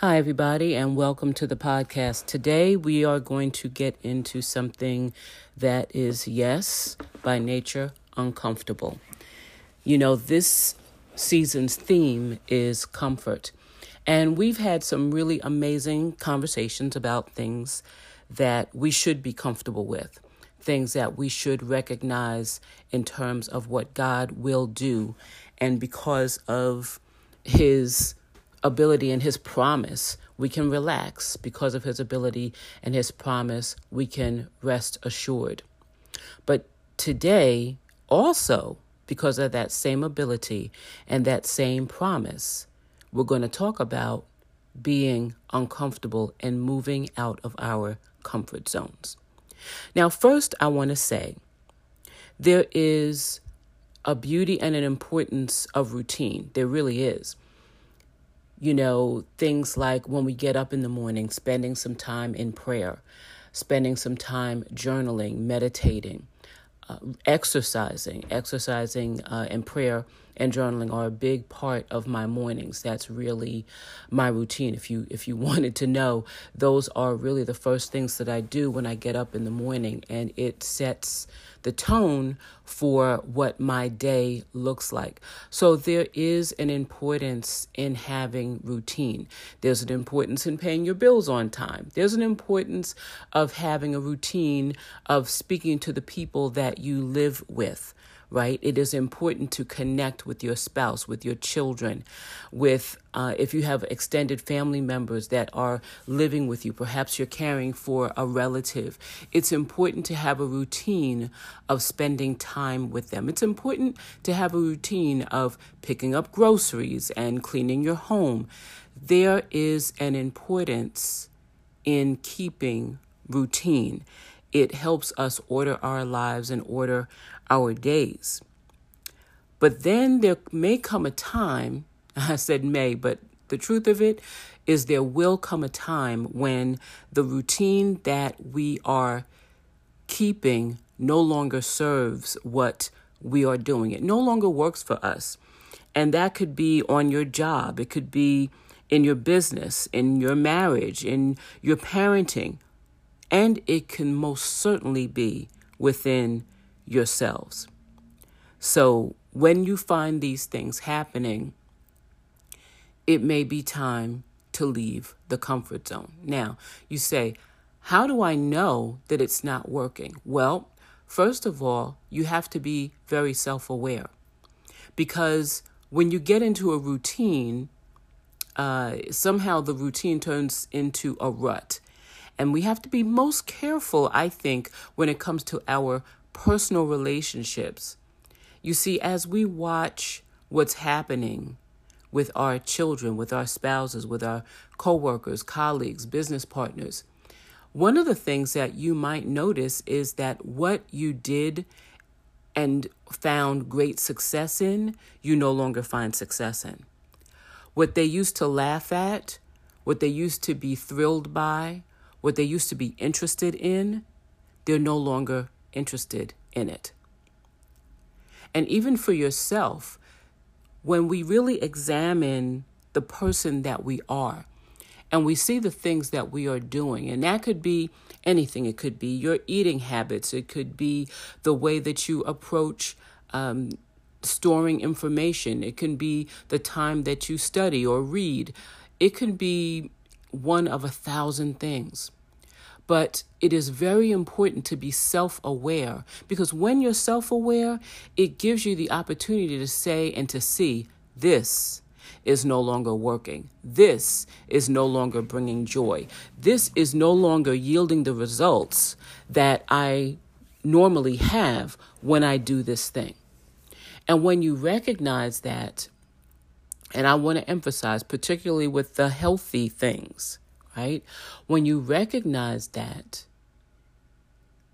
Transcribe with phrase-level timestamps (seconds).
[0.00, 2.26] Hi, everybody, and welcome to the podcast.
[2.26, 5.14] Today, we are going to get into something
[5.56, 8.98] that is, yes, by nature, uncomfortable.
[9.84, 10.74] You know, this
[11.14, 13.52] season's theme is comfort,
[14.06, 17.82] and we've had some really amazing conversations about things
[18.28, 20.20] that we should be comfortable with,
[20.60, 25.14] things that we should recognize in terms of what God will do,
[25.56, 27.00] and because of
[27.44, 28.14] His
[28.62, 31.36] ability and his promise, we can relax.
[31.36, 32.52] Because of his ability
[32.82, 35.62] and his promise, we can rest assured.
[36.44, 36.66] But
[36.96, 37.78] today,
[38.08, 40.72] also, because of that same ability
[41.06, 42.66] and that same promise,
[43.12, 44.24] we're going to talk about
[44.80, 49.16] being uncomfortable and moving out of our comfort zones.
[49.94, 51.36] Now, first, I want to say
[52.38, 53.40] there is
[54.04, 56.50] a beauty and an importance of routine.
[56.54, 57.36] There really is
[58.58, 62.52] you know, things like when we get up in the morning, spending some time in
[62.52, 63.02] prayer,
[63.52, 66.26] spending some time journaling, meditating,
[66.88, 72.82] uh, exercising, exercising uh, and prayer and journaling are a big part of my mornings.
[72.82, 73.64] That's really
[74.10, 74.74] my routine.
[74.74, 78.40] If you if you wanted to know, those are really the first things that I
[78.40, 81.26] do when I get up in the morning, and it sets
[81.66, 85.20] the tone for what my day looks like.
[85.50, 89.26] So there is an importance in having routine.
[89.62, 91.88] There's an importance in paying your bills on time.
[91.94, 92.94] There's an importance
[93.32, 94.74] of having a routine
[95.06, 97.92] of speaking to the people that you live with
[98.30, 98.58] right?
[98.62, 102.04] It is important to connect with your spouse, with your children,
[102.50, 107.26] with uh, if you have extended family members that are living with you, perhaps you're
[107.26, 108.98] caring for a relative.
[109.32, 111.30] It's important to have a routine
[111.68, 113.28] of spending time with them.
[113.28, 118.48] It's important to have a routine of picking up groceries and cleaning your home.
[119.00, 121.28] There is an importance
[121.84, 124.04] in keeping routine.
[124.52, 127.08] It helps us order our lives and order
[127.50, 128.40] our days.
[129.58, 131.84] But then there may come a time,
[132.16, 134.20] I said may, but the truth of it
[134.66, 136.78] is there will come a time when
[137.12, 139.24] the routine that we are
[140.06, 142.90] keeping no longer serves what
[143.22, 143.92] we are doing.
[143.92, 145.38] It no longer works for us.
[145.94, 148.50] And that could be on your job, it could be
[148.88, 152.58] in your business, in your marriage, in your parenting,
[153.36, 155.46] and it can most certainly be
[155.78, 156.42] within
[156.86, 157.68] yourselves.
[158.58, 161.52] So when you find these things happening,
[163.06, 166.14] it may be time to leave the comfort zone.
[166.24, 166.56] Now,
[166.88, 167.34] you say,
[167.92, 170.16] How do I know that it's not working?
[170.24, 170.70] Well,
[171.06, 174.08] first of all, you have to be very self aware
[174.96, 177.68] because when you get into a routine,
[178.56, 181.80] uh, somehow the routine turns into a rut.
[182.38, 186.02] And we have to be most careful, I think, when it comes to our
[186.32, 187.96] personal relationships.
[188.62, 191.56] You see, as we watch what's happening
[192.12, 194.44] with our children, with our spouses, with our
[194.76, 197.04] coworkers, colleagues, business partners,
[197.72, 201.66] one of the things that you might notice is that what you did
[202.54, 206.84] and found great success in, you no longer find success in.
[207.74, 209.38] What they used to laugh at,
[209.84, 211.82] what they used to be thrilled by,
[212.26, 214.04] what they used to be interested in,
[214.64, 216.90] they're no longer interested in it.
[218.52, 219.96] And even for yourself,
[220.82, 224.44] when we really examine the person that we are
[225.12, 227.90] and we see the things that we are doing, and that could be
[228.24, 231.06] anything, it could be your eating habits, it could be
[231.44, 232.96] the way that you approach.
[233.30, 233.70] Um,
[234.22, 235.62] storing information.
[235.62, 238.52] It can be the time that you study or read.
[238.98, 239.92] It can be
[240.32, 242.10] one of a thousand things.
[242.86, 247.80] But it is very important to be self aware because when you're self aware,
[248.16, 250.86] it gives you the opportunity to say and to see
[251.16, 251.82] this
[252.24, 253.48] is no longer working.
[253.62, 256.06] This is no longer bringing joy.
[256.38, 258.96] This is no longer yielding the results
[259.30, 260.18] that I
[260.62, 263.14] normally have when I do this thing.
[264.08, 265.88] And when you recognize that,
[266.94, 270.38] and I want to emphasize, particularly with the healthy things,
[270.76, 271.02] right?
[271.46, 273.24] When you recognize that,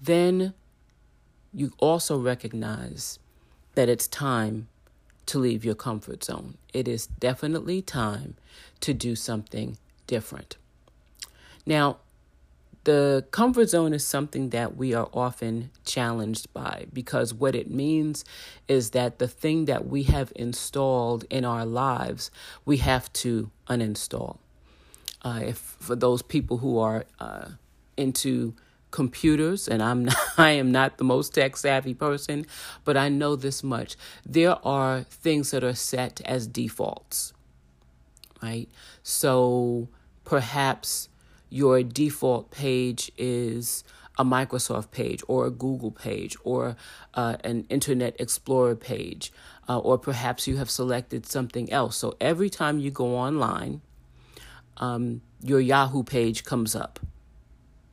[0.00, 0.54] then
[1.54, 3.18] you also recognize
[3.74, 4.68] that it's time
[5.26, 6.58] to leave your comfort zone.
[6.72, 8.34] It is definitely time
[8.80, 10.56] to do something different.
[11.64, 11.98] Now,
[12.84, 18.24] the comfort zone is something that we are often challenged by because what it means
[18.66, 22.32] is that the thing that we have installed in our lives,
[22.64, 24.38] we have to uninstall.
[25.22, 27.48] Uh, if for those people who are uh,
[27.96, 28.54] into
[28.90, 32.46] computers, and I'm not, I am not the most tech savvy person,
[32.84, 33.96] but I know this much:
[34.26, 37.32] there are things that are set as defaults,
[38.42, 38.68] right?
[39.02, 39.88] So
[40.24, 41.08] perhaps
[41.48, 43.84] your default page is
[44.18, 46.76] a Microsoft page or a Google page or
[47.14, 49.32] uh, an Internet Explorer page,
[49.68, 51.96] uh, or perhaps you have selected something else.
[51.96, 53.80] So every time you go online,
[54.78, 57.00] um, your Yahoo page comes up,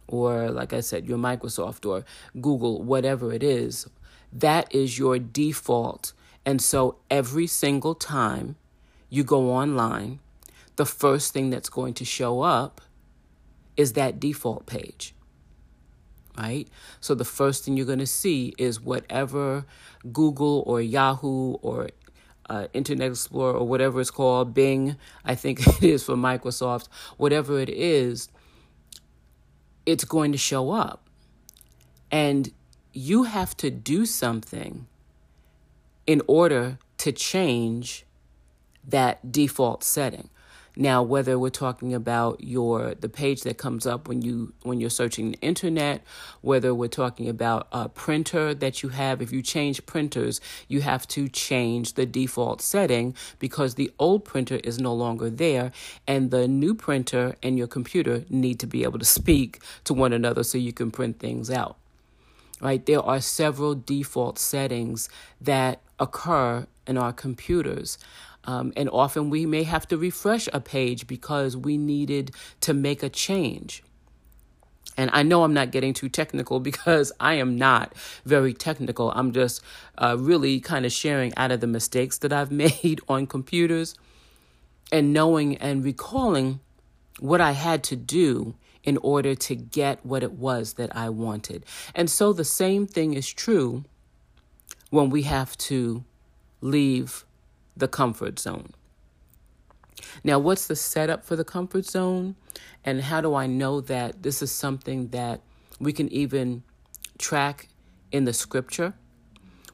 [0.08, 2.06] or like I said, your Microsoft or
[2.40, 3.88] Google, whatever it is,
[4.32, 6.14] that is your default.
[6.46, 8.56] And so every single time
[9.10, 10.20] you go online,
[10.76, 12.82] the first thing that's going to show up
[13.76, 15.14] is that default page
[16.40, 16.68] right?
[17.02, 19.66] So the first thing you're going to see is whatever
[20.12, 21.90] Google or Yahoo or
[22.50, 26.88] uh, Internet Explorer or whatever it's called, Bing, I think it is for Microsoft,
[27.18, 28.30] whatever it is,
[29.86, 31.08] it's going to show up.
[32.12, 32.52] And
[32.92, 34.88] you have to do something
[36.08, 38.06] in order to change
[38.88, 40.30] that default setting.
[40.76, 44.90] Now, whether we're talking about your the page that comes up when you when you're
[44.90, 46.04] searching the internet,
[46.42, 51.08] whether we're talking about a printer that you have, if you change printers, you have
[51.10, 55.72] to change the default setting because the old printer is no longer there,
[56.08, 60.14] and the new printer and your computer need to be able to speak to one
[60.14, 61.78] another so you can print things out.
[62.62, 62.86] Right?
[62.86, 67.98] There are several default settings that occur in our computers.
[68.50, 72.32] Um, and often we may have to refresh a page because we needed
[72.62, 73.84] to make a change.
[74.98, 77.94] And I know I'm not getting too technical because I am not
[78.26, 79.12] very technical.
[79.12, 79.62] I'm just
[80.00, 83.94] uh, really kind of sharing out of the mistakes that I've made on computers
[84.92, 86.60] and knowing and recalling
[87.20, 91.68] what I had to do in order to get what it was that I wanted.
[91.94, 93.84] And so the same thing is true
[94.90, 96.04] when we have to
[96.62, 97.26] leave
[97.80, 98.74] the comfort zone.
[100.24, 102.36] Now, what's the setup for the comfort zone?
[102.84, 105.42] And how do I know that this is something that
[105.80, 106.64] we can even
[107.18, 107.70] track
[108.12, 108.94] in the scripture?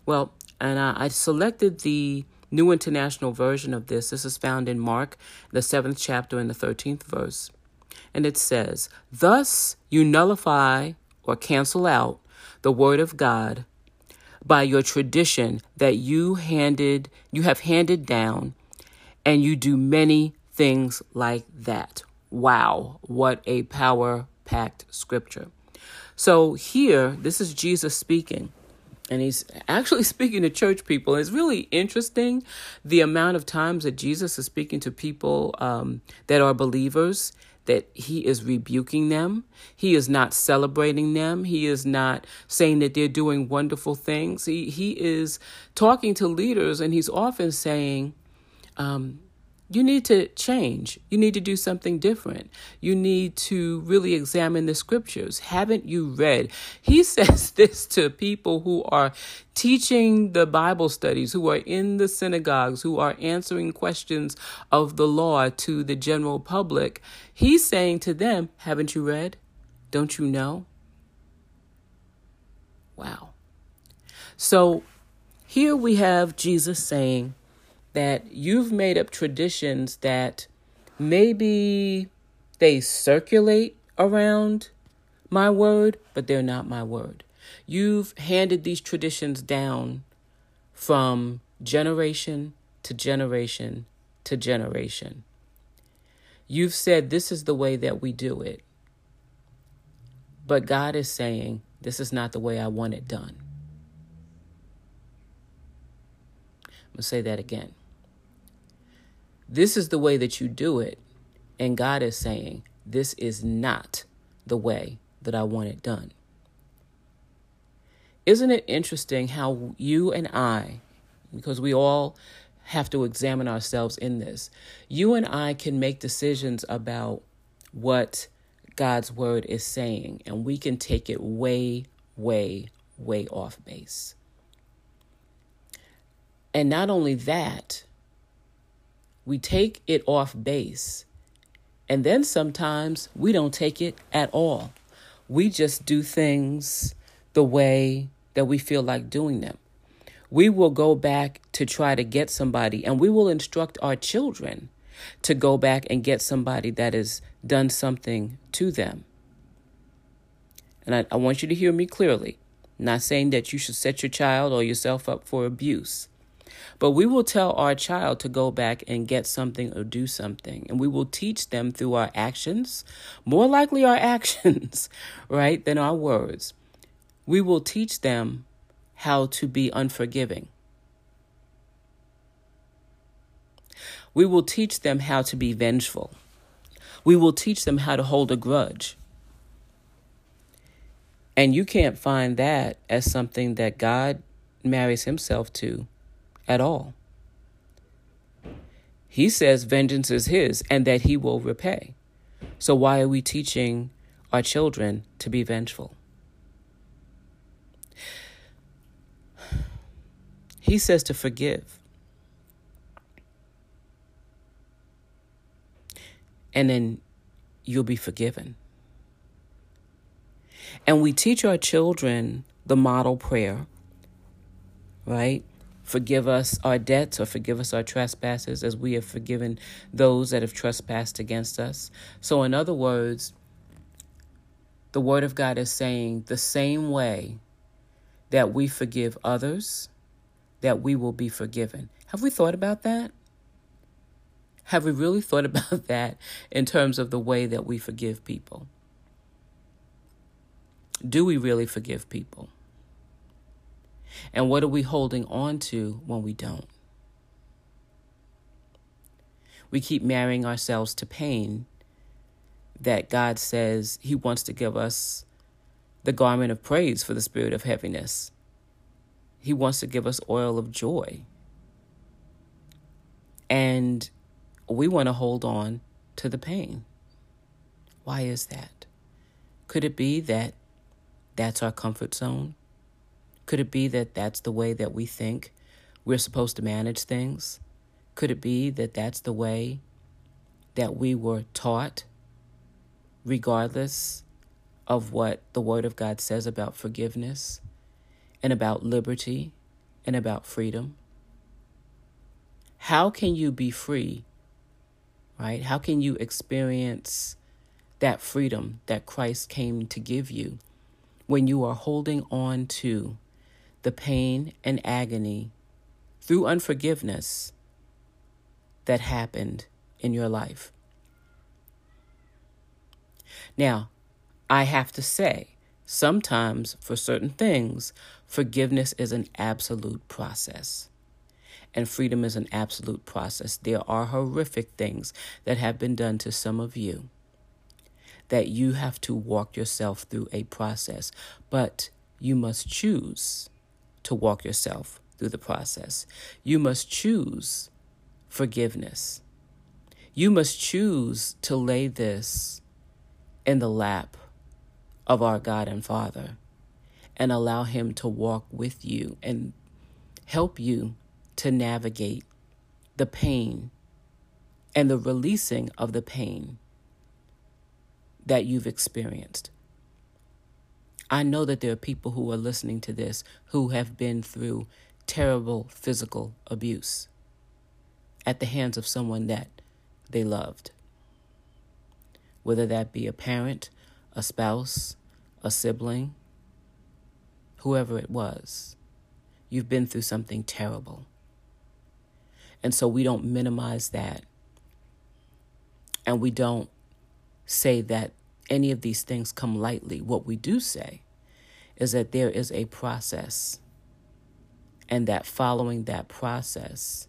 [0.06, 4.12] Well, and I, I selected the New International Version of this.
[4.12, 5.18] This is found in Mark,
[5.52, 7.52] the seventh chapter, and the 13th verse.
[8.14, 10.94] And it says, Thus you nullify
[11.24, 12.20] or cancel out
[12.62, 13.66] the word of God
[14.46, 18.54] by your tradition that you handed you have handed down
[19.26, 22.04] and you do many things like that.
[22.30, 25.48] Wow, what a power packed scripture.
[26.16, 28.52] So here, this is Jesus speaking.
[29.10, 31.16] And he's actually speaking to church people.
[31.16, 32.44] It's really interesting
[32.84, 37.34] the amount of times that Jesus is speaking to people um, that are believers
[37.66, 39.44] that he is rebuking them.
[39.76, 41.44] He is not celebrating them.
[41.44, 44.46] He is not saying that they're doing wonderful things.
[44.46, 45.40] He, he is
[45.74, 48.14] talking to leaders and he's often saying,
[48.78, 49.20] um,
[49.70, 51.00] you need to change.
[51.10, 52.52] You need to do something different.
[52.82, 55.40] You need to really examine the scriptures.
[55.40, 56.52] Haven't you read?
[56.82, 59.12] He says this to people who are
[59.56, 64.36] teaching the Bible studies, who are in the synagogues, who are answering questions
[64.72, 67.02] of the law to the general public.
[67.34, 69.38] He's saying to them, Haven't you read?
[69.90, 70.66] Don't you know?
[72.96, 73.30] Wow.
[74.38, 74.84] So
[75.48, 77.34] here we have Jesus saying,
[77.96, 80.48] that you've made up traditions that
[81.00, 82.08] maybe
[82.60, 84.70] they circulate around
[85.30, 87.24] my word, but they're not my word.
[87.66, 90.04] You've handed these traditions down
[90.74, 93.86] from generation to generation
[94.26, 95.24] to generation.
[96.48, 98.62] You've said this is the way that we do it.
[100.46, 103.36] But God is saying, this is not the way I want it done.
[106.66, 107.74] I'm going to say that again.
[109.48, 111.00] This is the way that you do it.
[111.60, 114.04] And God is saying, This is not
[114.46, 116.12] the way that I want it done.
[118.26, 120.80] Isn't it interesting how you and I,
[121.34, 122.18] because we all
[122.64, 124.50] have to examine ourselves in this,
[124.90, 127.22] you and I can make decisions about
[127.72, 128.28] what
[128.76, 131.86] God's word is saying, and we can take it way,
[132.18, 134.16] way, way off base.
[136.54, 137.84] And not only that,
[139.26, 141.06] we take it off base.
[141.90, 144.74] And then sometimes we don't take it at all.
[145.28, 146.96] We just do things
[147.34, 149.58] the way that we feel like doing them.
[150.30, 154.70] We will go back to try to get somebody and we will instruct our children
[155.22, 159.06] to go back and get somebody that has done something to them.
[160.86, 162.38] And I, I want you to hear me clearly.
[162.78, 166.08] Not saying that you should set your child or yourself up for abuse.
[166.80, 170.66] But we will tell our child to go back and get something or do something.
[170.70, 172.84] And we will teach them through our actions,
[173.24, 174.90] more likely our actions,
[175.30, 176.54] right, than our words.
[177.26, 178.46] We will teach them
[178.96, 180.48] how to be unforgiving.
[184.14, 186.12] We will teach them how to be vengeful.
[187.04, 188.98] We will teach them how to hold a grudge.
[191.38, 194.24] And you can't find that as something that God
[194.64, 195.86] marries himself to
[196.48, 196.94] at all.
[199.08, 201.94] He says vengeance is his and that he will repay.
[202.60, 203.90] So why are we teaching
[204.34, 205.94] our children to be vengeful?
[210.60, 211.80] He says to forgive.
[216.54, 217.02] And then
[217.64, 218.56] you'll be forgiven.
[220.88, 223.68] And we teach our children the model prayer,
[225.06, 225.44] right?
[225.86, 229.60] Forgive us our debts or forgive us our trespasses as we have forgiven
[229.94, 231.92] those that have trespassed against us.
[232.20, 233.34] So, in other words,
[234.94, 237.38] the Word of God is saying the same way
[238.32, 239.88] that we forgive others,
[240.62, 241.90] that we will be forgiven.
[242.08, 243.12] Have we thought about that?
[244.66, 246.18] Have we really thought about that
[246.50, 248.68] in terms of the way that we forgive people?
[251.08, 252.50] Do we really forgive people?
[254.34, 256.68] And what are we holding on to when we don't?
[259.72, 261.66] We keep marrying ourselves to pain
[262.80, 265.26] that God says He wants to give us
[266.04, 268.32] the garment of praise for the spirit of heaviness.
[269.40, 271.22] He wants to give us oil of joy.
[273.50, 274.10] And
[274.70, 275.82] we want to hold on
[276.18, 276.86] to the pain.
[278.04, 278.86] Why is that?
[279.68, 280.54] Could it be that
[281.36, 282.56] that's our comfort zone?
[283.46, 285.52] Could it be that that's the way that we think
[286.04, 287.60] we're supposed to manage things?
[288.16, 289.82] Could it be that that's the way
[290.76, 292.06] that we were taught,
[293.24, 294.24] regardless
[294.88, 297.62] of what the Word of God says about forgiveness
[298.42, 299.52] and about liberty
[300.06, 300.96] and about freedom?
[302.78, 304.26] How can you be free,
[305.40, 305.64] right?
[305.64, 307.36] How can you experience
[308.00, 310.60] that freedom that Christ came to give you
[311.26, 313.18] when you are holding on to
[313.86, 315.52] the pain and agony
[316.20, 317.54] through unforgiveness
[318.86, 319.68] that happened
[320.00, 320.72] in your life.
[323.56, 323.90] Now,
[324.50, 325.50] I have to say,
[325.86, 327.94] sometimes for certain things,
[328.26, 330.90] forgiveness is an absolute process.
[331.76, 333.58] And freedom is an absolute process.
[333.58, 335.14] There are horrific things
[335.44, 337.10] that have been done to some of you
[338.30, 341.12] that you have to walk yourself through a process,
[341.52, 343.52] but you must choose
[344.06, 346.06] to walk yourself through the process.
[346.44, 347.70] You must choose
[348.30, 349.22] forgiveness.
[350.14, 352.62] You must choose to lay this
[353.46, 354.18] in the lap
[355.06, 356.38] of our God and Father
[357.18, 359.54] and allow Him to walk with you and
[360.26, 360.96] help you
[361.38, 362.24] to navigate
[362.98, 363.72] the pain
[364.74, 366.58] and the releasing of the pain
[368.26, 369.52] that you've experienced.
[371.10, 374.68] I know that there are people who are listening to this who have been through
[375.06, 377.08] terrible physical abuse
[378.26, 379.48] at the hands of someone that
[380.10, 380.72] they loved.
[382.44, 383.70] Whether that be a parent,
[384.14, 384.96] a spouse,
[385.44, 386.16] a sibling,
[387.58, 388.76] whoever it was,
[389.50, 391.06] you've been through something terrible.
[392.64, 394.24] And so we don't minimize that.
[396.06, 396.70] And we don't
[397.46, 398.12] say that
[398.50, 400.02] any of these things come lightly.
[400.02, 401.02] What we do say
[401.78, 403.60] is that there is a process,
[404.88, 407.08] and that following that process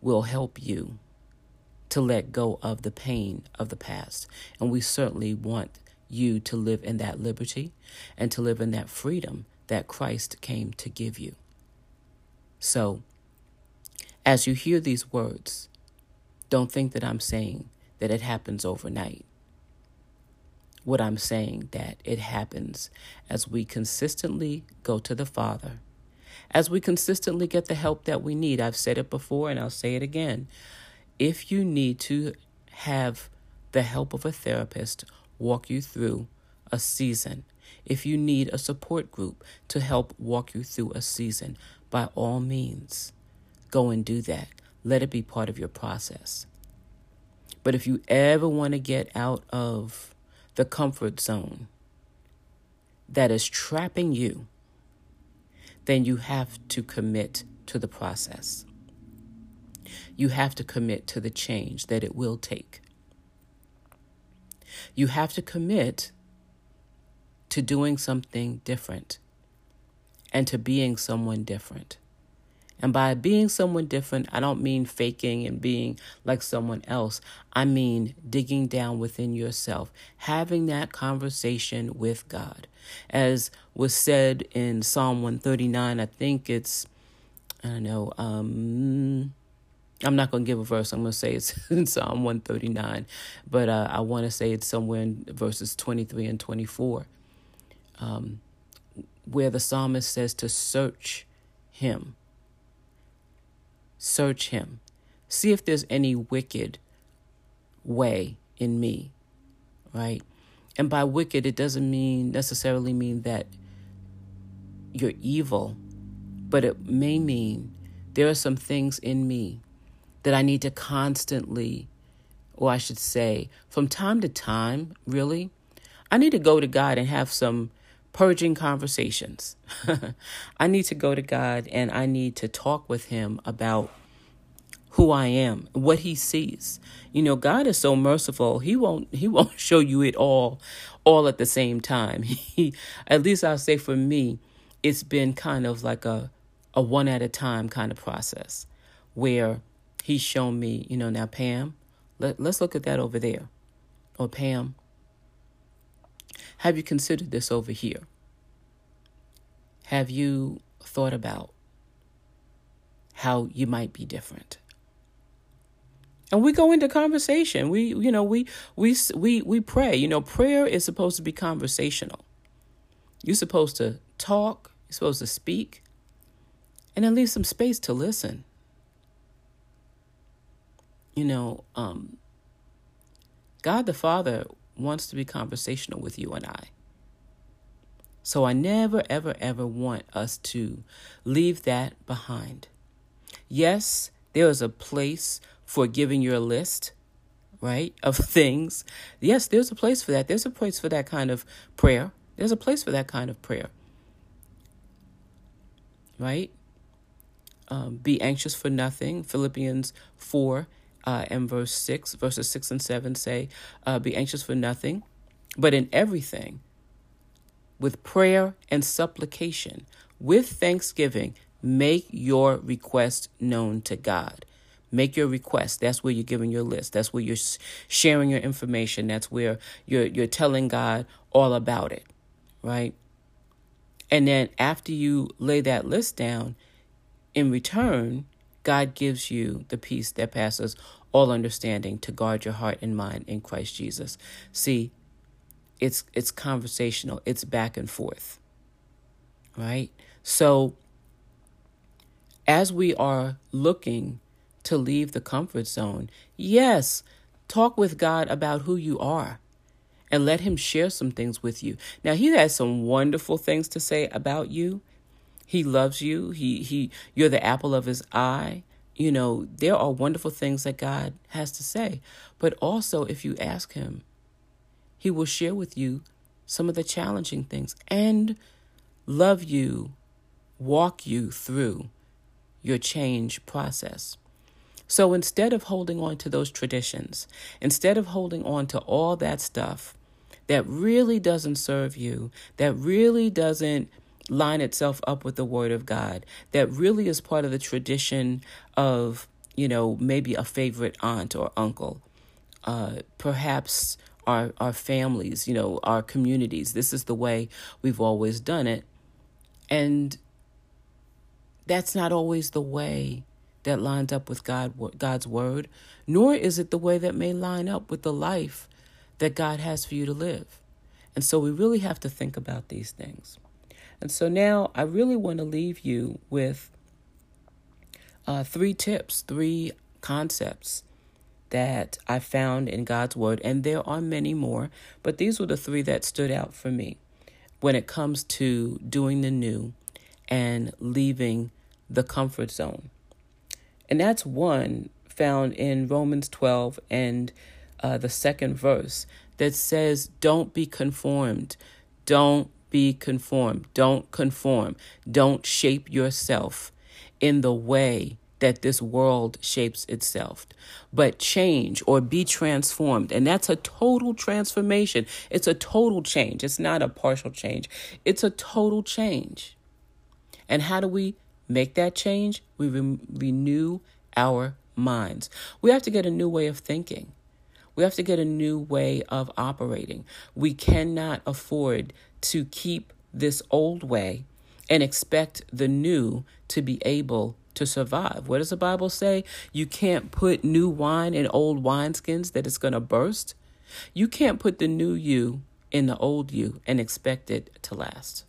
[0.00, 0.98] will help you
[1.88, 4.26] to let go of the pain of the past.
[4.60, 7.72] And we certainly want you to live in that liberty
[8.16, 11.34] and to live in that freedom that Christ came to give you.
[12.58, 13.02] So,
[14.24, 15.68] as you hear these words,
[16.50, 17.68] don't think that I'm saying
[17.98, 19.24] that it happens overnight
[20.86, 22.90] what I'm saying that it happens
[23.28, 25.80] as we consistently go to the Father,
[26.52, 28.60] as we consistently get the help that we need.
[28.60, 30.46] I've said it before and I'll say it again.
[31.18, 32.34] If you need to
[32.70, 33.28] have
[33.72, 35.04] the help of a therapist
[35.40, 36.28] walk you through
[36.70, 37.42] a season,
[37.84, 41.58] if you need a support group to help walk you through a season,
[41.90, 43.12] by all means,
[43.72, 44.46] go and do that.
[44.84, 46.46] Let it be part of your process.
[47.64, 50.14] But if you ever want to get out of
[50.56, 51.68] the comfort zone
[53.08, 54.46] that is trapping you,
[55.84, 58.64] then you have to commit to the process.
[60.16, 62.80] You have to commit to the change that it will take.
[64.94, 66.10] You have to commit
[67.50, 69.18] to doing something different
[70.32, 71.98] and to being someone different.
[72.80, 77.20] And by being someone different, I don't mean faking and being like someone else.
[77.52, 82.66] I mean digging down within yourself, having that conversation with God.
[83.08, 86.86] As was said in Psalm 139, I think it's,
[87.64, 89.32] I don't know, um,
[90.04, 90.92] I'm not going to give a verse.
[90.92, 93.06] I'm going to say it's in Psalm 139,
[93.50, 97.06] but uh, I want to say it's somewhere in verses 23 and 24,
[98.00, 98.40] um,
[99.24, 101.26] where the psalmist says to search
[101.72, 102.14] him
[103.98, 104.80] Search him.
[105.28, 106.78] See if there's any wicked
[107.84, 109.10] way in me,
[109.92, 110.22] right?
[110.78, 113.46] And by wicked, it doesn't mean necessarily mean that
[114.92, 115.76] you're evil,
[116.48, 117.74] but it may mean
[118.14, 119.60] there are some things in me
[120.22, 121.86] that I need to constantly,
[122.54, 125.50] or I should say, from time to time, really,
[126.10, 127.70] I need to go to God and have some
[128.16, 129.56] purging conversations.
[130.58, 133.92] I need to go to God and I need to talk with Him about
[134.92, 136.80] who I am, what He sees.
[137.12, 138.60] You know, God is so merciful.
[138.60, 140.58] He won't He won't show you it all,
[141.04, 142.22] all at the same time.
[142.56, 142.72] He,
[143.06, 144.38] at least I'll say for me,
[144.82, 146.30] it's been kind of like a
[146.72, 148.66] a one at a time kind of process,
[149.12, 149.60] where
[150.02, 151.74] He's shown me, you know, now Pam,
[152.18, 153.50] let let's look at that over there,
[154.18, 154.74] or Pam,
[156.58, 158.02] have you considered this over here?
[159.86, 161.50] Have you thought about
[163.14, 164.58] how you might be different?
[166.32, 167.68] And we go into conversation.
[167.68, 169.94] We, you know, we we we we pray.
[169.94, 172.24] You know, prayer is supposed to be conversational.
[173.22, 174.72] You're supposed to talk.
[174.88, 175.84] You're supposed to speak,
[176.96, 178.44] and then leave some space to listen.
[181.14, 182.16] You know, um,
[183.62, 184.44] God the Father
[184.76, 186.64] wants to be conversational with you and I.
[188.22, 190.82] So I never, ever, ever want us to
[191.24, 192.68] leave that behind.
[193.48, 196.92] Yes, there is a place for giving your list,
[197.60, 198.84] right, of things.
[199.20, 200.26] Yes, there's a place for that.
[200.26, 201.44] There's a place for that kind of
[201.76, 202.12] prayer.
[202.36, 203.68] There's a place for that kind of prayer,
[206.18, 206.50] right?
[207.68, 209.22] Um, be anxious for nothing.
[209.22, 210.66] Philippians 4
[211.06, 213.48] uh, and verse 6, verses 6 and 7 say,
[213.86, 215.02] uh, Be anxious for nothing,
[215.56, 216.60] but in everything,
[217.78, 219.86] with prayer and supplication,
[220.18, 224.44] with thanksgiving, make your request known to God.
[224.90, 225.80] Make your request.
[225.80, 226.92] That's where you're giving your list.
[226.92, 227.36] That's where you're
[227.88, 229.08] sharing your information.
[229.08, 232.04] That's where you're you're telling God all about it,
[232.62, 232.94] right?
[234.10, 236.54] And then after you lay that list down,
[237.34, 238.24] in return,
[238.66, 240.74] God gives you the peace that passes
[241.12, 244.18] all understanding to guard your heart and mind in Christ Jesus.
[244.50, 244.90] See,
[245.78, 247.22] it's it's conversational.
[247.24, 248.40] It's back and forth.
[249.56, 249.92] Right?
[250.24, 250.74] So
[252.48, 254.18] as we are looking
[254.64, 257.04] to leave the comfort zone, yes,
[257.46, 259.38] talk with God about who you are
[260.10, 261.76] and let him share some things with you.
[262.02, 264.80] Now he has some wonderful things to say about you.
[265.46, 266.30] He loves you.
[266.30, 268.64] He he you're the apple of his eye.
[268.96, 272.00] You know, there are wonderful things that God has to say.
[272.38, 274.02] But also if you ask him,
[274.98, 276.02] he will share with you
[276.46, 278.36] some of the challenging things and
[279.06, 279.92] love you,
[280.58, 281.88] walk you through
[282.62, 284.16] your change process.
[284.88, 287.26] So instead of holding on to those traditions,
[287.60, 289.94] instead of holding on to all that stuff
[290.46, 293.88] that really doesn't serve you, that really doesn't
[294.28, 298.42] line itself up with the Word of God that really is part of the tradition
[298.76, 302.00] of, you know, maybe a favorite aunt or uncle,
[302.64, 306.72] uh, perhaps our, our families, you know, our communities.
[306.72, 307.48] This is the way
[307.82, 308.84] we've always done it.
[309.70, 310.16] And
[311.66, 313.24] that's not always the way
[313.62, 315.68] that lines up with God, God's word,
[316.06, 318.68] nor is it the way that may line up with the life
[319.18, 320.60] that God has for you to live.
[321.14, 323.38] And so we really have to think about these things.
[324.00, 326.70] And so now I really want to leave you with
[328.26, 330.82] uh, three tips, three concepts
[331.50, 333.40] that I found in God's Word.
[333.44, 334.70] And there are many more,
[335.02, 336.98] but these were the three that stood out for me
[337.60, 339.72] when it comes to doing the new
[340.28, 341.50] and leaving
[341.88, 342.90] the comfort zone.
[343.88, 347.32] And that's one found in Romans 12 and
[347.80, 349.06] uh, the second verse
[349.38, 351.56] that says, Don't be conformed.
[352.04, 353.66] Don't be conformed.
[353.74, 354.76] Don't conform.
[355.10, 356.72] Don't shape yourself
[357.20, 360.46] in the way that this world shapes itself,
[360.92, 363.10] but change or be transformed.
[363.10, 365.06] And that's a total transformation.
[365.30, 366.44] It's a total change.
[366.44, 367.68] It's not a partial change,
[368.04, 369.56] it's a total change.
[370.48, 371.16] And how do we
[371.48, 372.42] make that change?
[372.58, 373.80] We re- renew
[374.16, 375.28] our minds.
[375.60, 377.12] We have to get a new way of thinking.
[377.74, 380.04] We have to get a new way of operating.
[380.34, 381.92] We cannot afford
[382.30, 384.24] to keep this old way
[384.68, 388.28] and expect the new to be able to survive.
[388.28, 389.24] What does the Bible say?
[389.52, 393.34] You can't put new wine in old wineskins that it's going to burst.
[393.94, 398.24] You can't put the new you in the old you and expect it to last.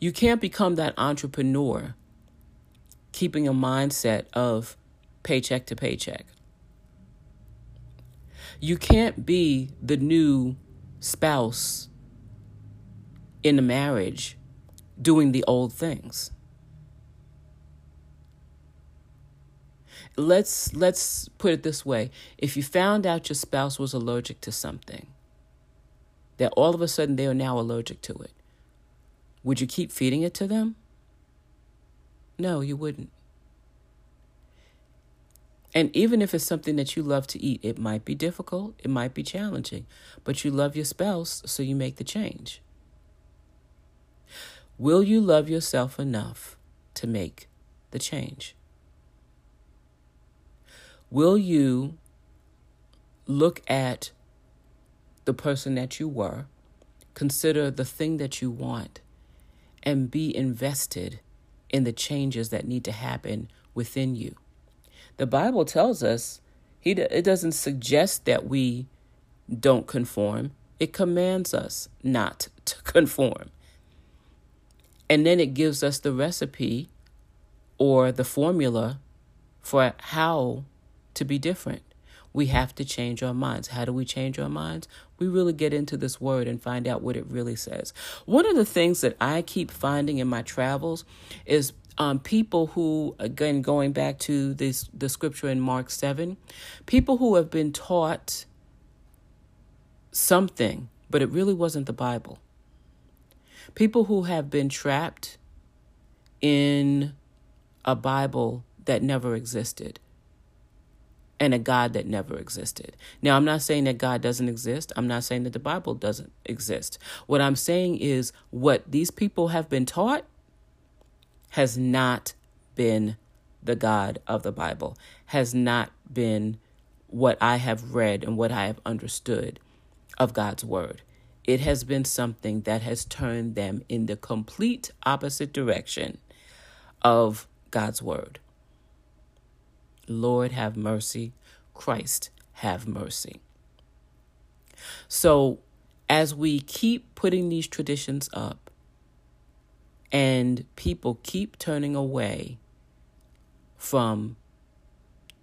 [0.00, 1.94] You can't become that entrepreneur
[3.12, 4.76] keeping a mindset of
[5.22, 6.26] paycheck to paycheck.
[8.64, 10.54] You can't be the new
[11.00, 11.88] spouse
[13.42, 14.38] in a marriage
[15.00, 16.30] doing the old things.
[20.16, 22.12] Let's let's put it this way.
[22.38, 25.08] If you found out your spouse was allergic to something,
[26.36, 28.32] that all of a sudden they are now allergic to it,
[29.42, 30.76] would you keep feeding it to them?
[32.38, 33.10] No, you wouldn't.
[35.74, 38.90] And even if it's something that you love to eat, it might be difficult, it
[38.90, 39.86] might be challenging,
[40.22, 42.60] but you love your spouse, so you make the change.
[44.76, 46.56] Will you love yourself enough
[46.94, 47.48] to make
[47.90, 48.54] the change?
[51.10, 51.96] Will you
[53.26, 54.10] look at
[55.24, 56.46] the person that you were,
[57.14, 59.00] consider the thing that you want,
[59.82, 61.20] and be invested
[61.70, 64.34] in the changes that need to happen within you?
[65.16, 66.40] The Bible tells us
[66.80, 68.86] he it doesn't suggest that we
[69.48, 70.52] don't conform.
[70.80, 73.50] It commands us not to conform.
[75.08, 76.88] And then it gives us the recipe
[77.78, 78.98] or the formula
[79.60, 80.64] for how
[81.14, 81.82] to be different.
[82.32, 83.68] We have to change our minds.
[83.68, 84.88] How do we change our minds?
[85.18, 87.92] We really get into this word and find out what it really says.
[88.24, 91.04] One of the things that I keep finding in my travels
[91.44, 96.38] is um, people who, again, going back to this the scripture in Mark seven,
[96.86, 98.46] people who have been taught
[100.10, 102.38] something, but it really wasn't the Bible.
[103.74, 105.38] People who have been trapped
[106.40, 107.12] in
[107.84, 110.00] a Bible that never existed
[111.42, 112.96] and a God that never existed.
[113.20, 114.92] Now, I'm not saying that God doesn't exist.
[114.94, 117.00] I'm not saying that the Bible doesn't exist.
[117.26, 120.24] What I'm saying is what these people have been taught
[121.50, 122.34] has not
[122.76, 123.16] been
[123.60, 126.58] the God of the Bible, has not been
[127.08, 129.58] what I have read and what I have understood
[130.18, 131.02] of God's Word.
[131.42, 136.18] It has been something that has turned them in the complete opposite direction
[137.02, 138.38] of God's word.
[140.08, 141.32] Lord, have mercy.
[141.74, 143.40] Christ, have mercy.
[145.08, 145.58] So,
[146.08, 148.70] as we keep putting these traditions up
[150.10, 152.58] and people keep turning away
[153.78, 154.36] from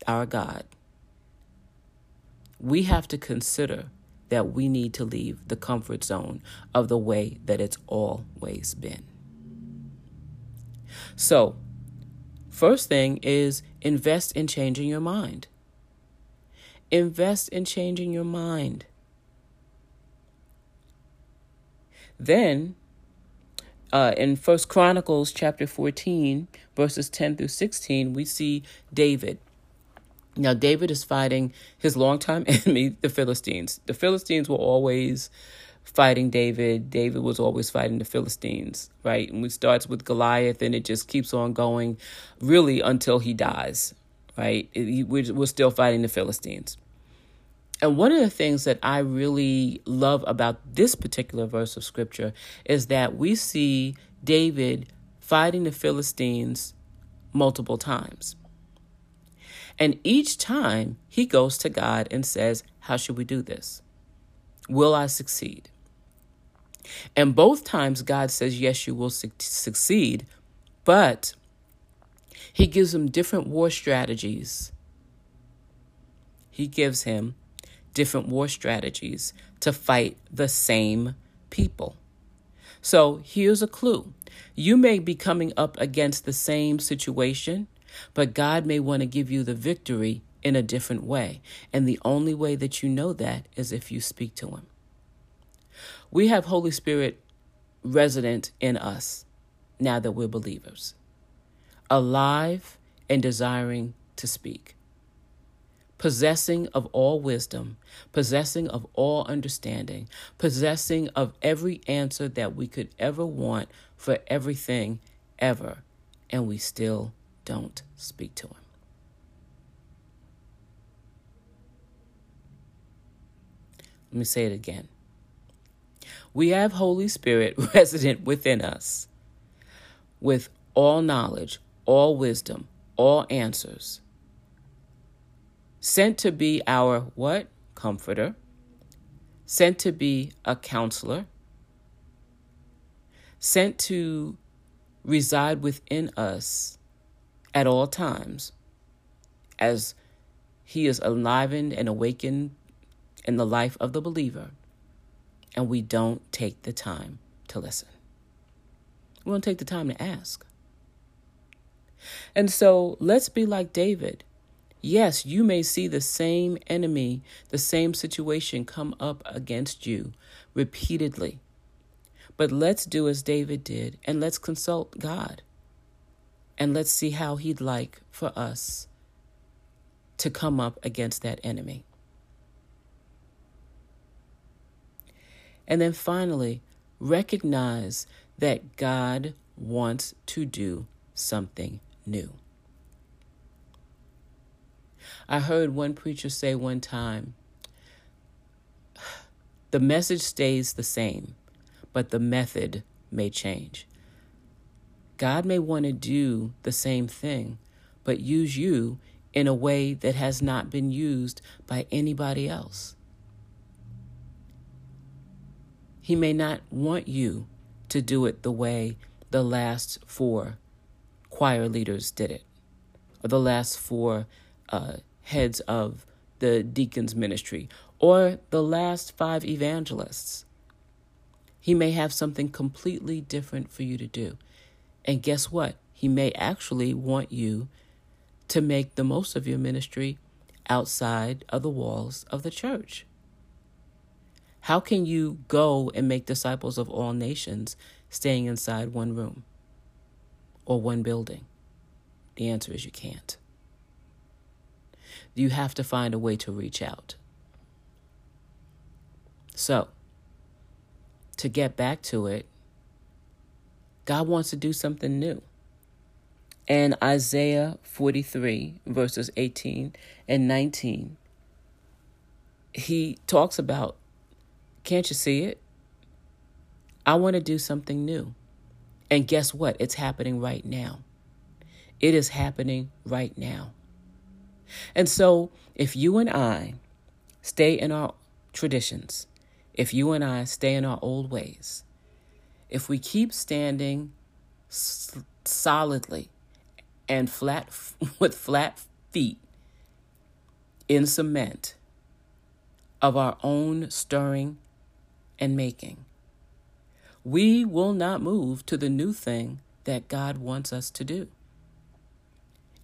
[0.07, 0.63] our God,
[2.59, 3.85] we have to consider
[4.29, 6.41] that we need to leave the comfort zone
[6.73, 9.03] of the way that it's always been.
[11.15, 11.55] So,
[12.59, 15.47] first thing is invest in changing your mind.
[16.91, 18.85] Invest in changing your mind.
[22.19, 22.75] Then,
[23.93, 29.37] uh, in First Chronicles chapter 14, verses 10 through 16, we see David.
[30.35, 33.79] Now, David is fighting his longtime enemy, the Philistines.
[33.85, 35.29] The Philistines were always
[35.83, 36.89] fighting David.
[36.89, 39.31] David was always fighting the Philistines, right?
[39.31, 41.97] And it starts with Goliath and it just keeps on going
[42.41, 43.93] really until he dies,
[44.37, 44.69] right?
[44.75, 46.77] We're still fighting the Philistines.
[47.81, 52.33] And one of the things that I really love about this particular verse of scripture
[52.65, 54.87] is that we see David
[55.19, 56.73] fighting the Philistines
[57.31, 58.35] multiple times.
[59.77, 63.81] And each time he goes to God and says, How should we do this?
[64.69, 65.69] Will I succeed?
[67.15, 70.25] And both times God says, Yes, you will su- succeed,
[70.85, 71.33] but
[72.53, 74.71] he gives him different war strategies.
[76.49, 77.35] He gives him
[77.93, 81.15] different war strategies to fight the same
[81.49, 81.95] people.
[82.81, 84.13] So here's a clue
[84.55, 87.67] you may be coming up against the same situation
[88.13, 91.41] but God may want to give you the victory in a different way.
[91.73, 94.65] And the only way that you know that is if you speak to Him.
[96.11, 97.19] We have Holy Spirit
[97.83, 99.25] resident in us
[99.79, 100.95] now that we're believers,
[101.89, 102.77] alive
[103.09, 104.75] and desiring to speak,
[105.97, 107.77] possessing of all wisdom,
[108.11, 114.99] possessing of all understanding, possessing of every answer that we could ever want for everything
[115.37, 115.77] ever,
[116.29, 117.13] and we still
[117.45, 118.68] don't speak to Him.
[124.11, 124.87] Let me say it again.
[126.33, 129.07] We have Holy Spirit resident within us
[130.19, 134.01] with all knowledge, all wisdom, all answers.
[135.79, 137.47] Sent to be our what?
[137.75, 138.35] Comforter.
[139.45, 141.25] Sent to be a counselor.
[143.39, 144.37] Sent to
[145.05, 146.77] reside within us
[147.53, 148.51] at all times
[149.57, 149.95] as
[150.63, 152.51] he is enlivened and awakened
[153.29, 154.49] in the life of the believer,
[155.55, 157.87] and we don't take the time to listen.
[159.23, 160.43] We don't take the time to ask.
[162.35, 164.23] And so let's be like David.
[164.81, 170.13] Yes, you may see the same enemy, the same situation come up against you
[170.55, 171.39] repeatedly.
[172.35, 175.43] But let's do as David did and let's consult God.
[176.57, 178.87] And let's see how He'd like for us
[180.17, 181.83] to come up against that enemy.
[185.69, 186.61] And then finally,
[186.99, 192.33] recognize that God wants to do something new.
[195.27, 197.35] I heard one preacher say one time
[199.71, 201.35] the message stays the same,
[201.93, 203.87] but the method may change.
[205.17, 207.59] God may want to do the same thing,
[208.03, 208.97] but use you
[209.33, 212.95] in a way that has not been used by anybody else.
[216.09, 217.45] He may not want you
[217.89, 218.97] to do it the way
[219.29, 220.57] the last four
[221.29, 222.41] choir leaders did it,
[223.23, 224.25] or the last four
[224.69, 224.93] uh,
[225.25, 226.07] heads of
[226.39, 227.69] the deacons' ministry,
[227.99, 230.45] or the last five evangelists.
[231.59, 234.39] He may have something completely different for you to do.
[235.05, 235.75] And guess what?
[235.93, 237.67] He may actually want you
[238.47, 240.17] to make the most of your ministry
[240.67, 243.05] outside of the walls of the church.
[244.61, 247.75] How can you go and make disciples of all nations
[248.09, 249.43] staying inside one room
[250.65, 251.45] or one building?
[252.35, 253.37] The answer is you can't.
[255.33, 257.15] You have to find a way to reach out.
[259.55, 259.89] So,
[261.37, 262.45] to get back to it,
[264.05, 265.41] God wants to do something new.
[266.67, 269.93] And Isaiah 43, verses 18
[270.27, 271.17] and 19,
[272.73, 273.97] he talks about
[274.89, 275.61] can't you see it?
[277.05, 278.33] I want to do something new.
[279.11, 279.77] And guess what?
[279.79, 281.01] It's happening right now.
[281.99, 283.71] It is happening right now.
[284.95, 286.73] And so, if you and I
[287.43, 288.15] stay in our
[288.51, 289.27] traditions,
[289.75, 291.83] if you and I stay in our old ways,
[292.67, 294.11] if we keep standing
[294.69, 296.29] solidly
[297.07, 297.69] and flat
[298.19, 299.37] with flat feet
[300.87, 301.75] in cement
[303.03, 304.57] of our own stirring
[305.39, 306.05] and making.
[307.23, 311.27] We will not move to the new thing that God wants us to do.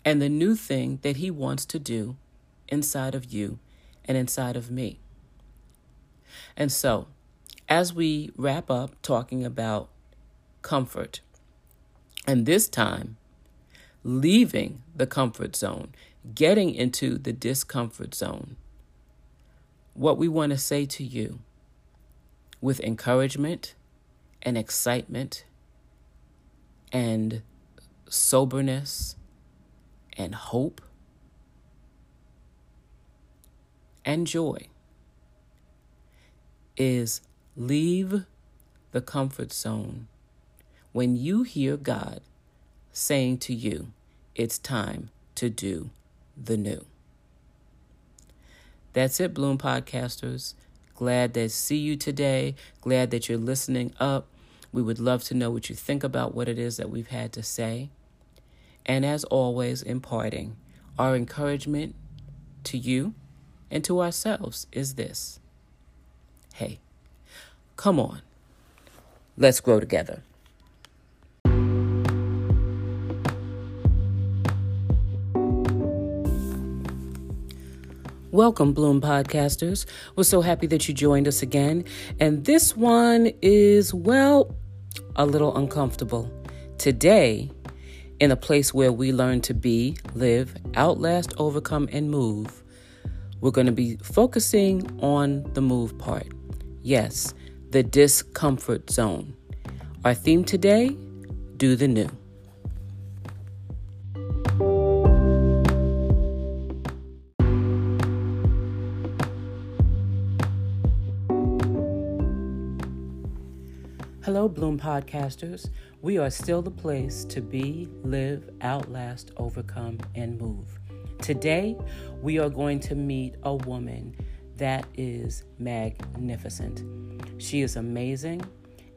[0.04, 2.16] And the new thing that He wants to do
[2.68, 3.60] inside of you
[4.06, 5.00] and inside of me.
[6.56, 7.08] And so,
[7.68, 9.90] as we wrap up talking about
[10.62, 11.22] comfort,
[12.28, 13.18] and this time,
[14.04, 15.94] leaving the comfort zone,
[16.34, 18.56] getting into the discomfort zone,
[19.94, 21.40] what we want to say to you
[22.66, 23.76] with encouragement
[24.42, 25.46] and excitement
[26.92, 27.44] and
[28.10, 29.16] soberness
[30.18, 30.82] and hope
[34.04, 34.58] and joy
[36.76, 37.22] is
[37.56, 38.26] leave
[38.94, 40.08] the comfort zone
[40.92, 42.20] when you hear God
[42.92, 43.92] saying to you,
[44.34, 45.92] it's time to do
[46.36, 46.84] the new.
[48.94, 50.56] That's it, Bloom Podcasters.
[50.96, 52.56] Glad to see you today.
[52.80, 54.28] Glad that you're listening up.
[54.72, 57.34] We would love to know what you think about what it is that we've had
[57.34, 57.90] to say.
[58.86, 60.56] And as always, in parting,
[60.98, 61.96] our encouragement
[62.64, 63.14] to you
[63.70, 65.40] and to ourselves is this
[66.54, 66.80] hey,
[67.76, 68.22] come on,
[69.38, 70.24] let's grow together.
[78.36, 79.86] Welcome, Bloom Podcasters.
[80.18, 81.86] We're so happy that you joined us again.
[82.20, 84.54] And this one is, well,
[85.16, 86.30] a little uncomfortable.
[86.78, 87.50] Today,
[88.20, 92.62] in a place where we learn to be, live, outlast, overcome, and move,
[93.40, 96.28] we're going to be focusing on the move part.
[96.82, 97.34] Yes,
[97.70, 99.34] the discomfort zone.
[100.04, 100.90] Our theme today
[101.56, 102.10] do the new.
[114.56, 115.70] Bloom Podcasters.
[116.02, 120.80] We are still the place to be, live, outlast, overcome, and move.
[121.22, 121.78] Today,
[122.22, 124.16] we are going to meet a woman
[124.56, 126.84] that is magnificent.
[127.38, 128.46] She is amazing,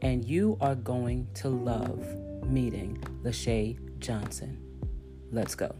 [0.00, 2.06] and you are going to love
[2.44, 4.62] meeting Lachey Johnson.
[5.32, 5.74] Let's go.